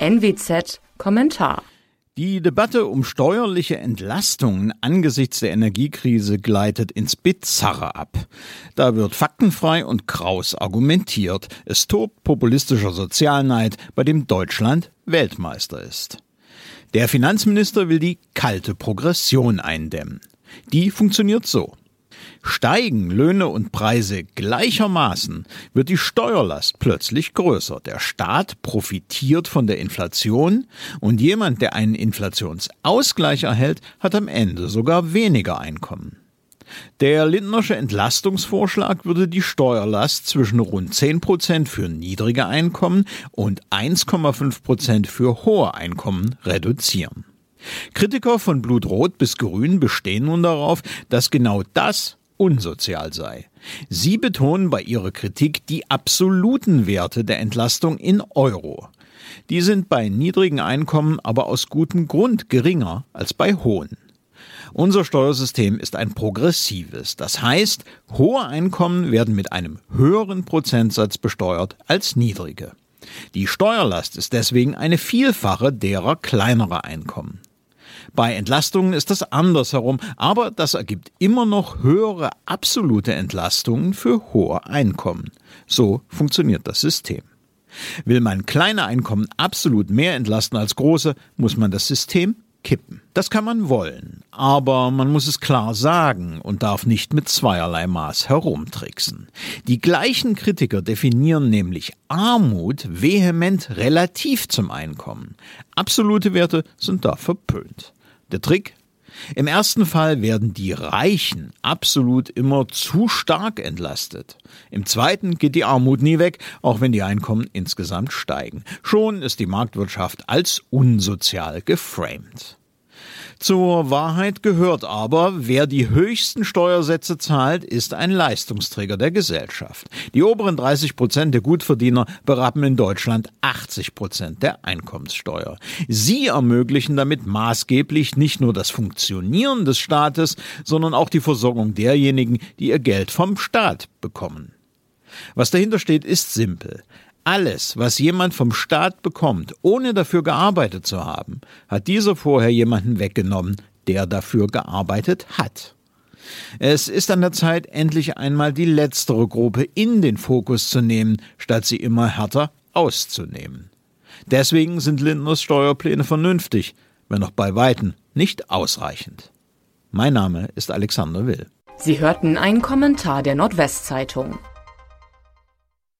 [0.00, 1.62] NWZ Kommentar
[2.18, 8.26] die Debatte um steuerliche Entlastungen angesichts der Energiekrise gleitet ins Bizarre ab.
[8.74, 11.46] Da wird faktenfrei und kraus argumentiert.
[11.64, 16.18] Es tobt populistischer Sozialneid, bei dem Deutschland Weltmeister ist.
[16.92, 20.20] Der Finanzminister will die kalte Progression eindämmen.
[20.72, 21.76] Die funktioniert so.
[22.42, 27.80] Steigen Löhne und Preise gleichermaßen, wird die Steuerlast plötzlich größer.
[27.84, 30.66] Der Staat profitiert von der Inflation
[31.00, 36.16] und jemand, der einen Inflationsausgleich erhält, hat am Ende sogar weniger Einkommen.
[37.00, 44.62] Der Lindnersche Entlastungsvorschlag würde die Steuerlast zwischen rund 10 Prozent für niedrige Einkommen und 1,5
[44.62, 47.24] Prozent für hohe Einkommen reduzieren.
[47.94, 53.50] Kritiker von Blutrot bis Grün bestehen nun darauf, dass genau das unsozial sei.
[53.90, 58.88] Sie betonen bei ihrer Kritik die absoluten Werte der Entlastung in Euro.
[59.50, 63.98] Die sind bei niedrigen Einkommen aber aus gutem Grund geringer als bei hohen.
[64.72, 71.76] Unser Steuersystem ist ein progressives, das heißt, hohe Einkommen werden mit einem höheren Prozentsatz besteuert
[71.86, 72.72] als niedrige.
[73.34, 77.40] Die Steuerlast ist deswegen eine Vielfache derer kleinerer Einkommen.
[78.14, 84.66] Bei Entlastungen ist das andersherum, aber das ergibt immer noch höhere absolute Entlastungen für hohe
[84.66, 85.30] Einkommen.
[85.66, 87.22] So funktioniert das System.
[88.04, 93.02] Will man kleine Einkommen absolut mehr entlasten als große, muss man das System kippen.
[93.14, 97.86] Das kann man wollen, aber man muss es klar sagen und darf nicht mit zweierlei
[97.86, 99.28] Maß herumtricksen.
[99.66, 105.36] Die gleichen Kritiker definieren nämlich Armut vehement relativ zum Einkommen.
[105.76, 107.92] Absolute Werte sind da verpönt.
[108.30, 108.74] Der Trick?
[109.34, 114.36] Im ersten Fall werden die Reichen absolut immer zu stark entlastet.
[114.70, 118.64] Im zweiten geht die Armut nie weg, auch wenn die Einkommen insgesamt steigen.
[118.82, 122.58] Schon ist die Marktwirtschaft als unsozial geframed.
[123.38, 129.88] Zur Wahrheit gehört aber, wer die höchsten Steuersätze zahlt, ist ein Leistungsträger der Gesellschaft.
[130.12, 135.58] Die oberen 30 Prozent der Gutverdiener berappen in Deutschland 80 Prozent der Einkommenssteuer.
[135.86, 142.38] Sie ermöglichen damit maßgeblich nicht nur das Funktionieren des Staates, sondern auch die Versorgung derjenigen,
[142.58, 144.52] die ihr Geld vom Staat bekommen.
[145.34, 146.82] Was dahinter steht, ist simpel.
[147.30, 152.98] Alles, was jemand vom Staat bekommt, ohne dafür gearbeitet zu haben, hat dieser vorher jemanden
[152.98, 153.56] weggenommen,
[153.86, 155.74] der dafür gearbeitet hat.
[156.58, 161.20] Es ist an der Zeit, endlich einmal die letztere Gruppe in den Fokus zu nehmen,
[161.36, 163.68] statt sie immer härter auszunehmen.
[164.24, 166.74] Deswegen sind Lindners Steuerpläne vernünftig,
[167.10, 169.32] wenn auch bei Weitem nicht ausreichend.
[169.90, 171.46] Mein Name ist Alexander Will.
[171.76, 174.38] Sie hörten einen Kommentar der Nordwestzeitung.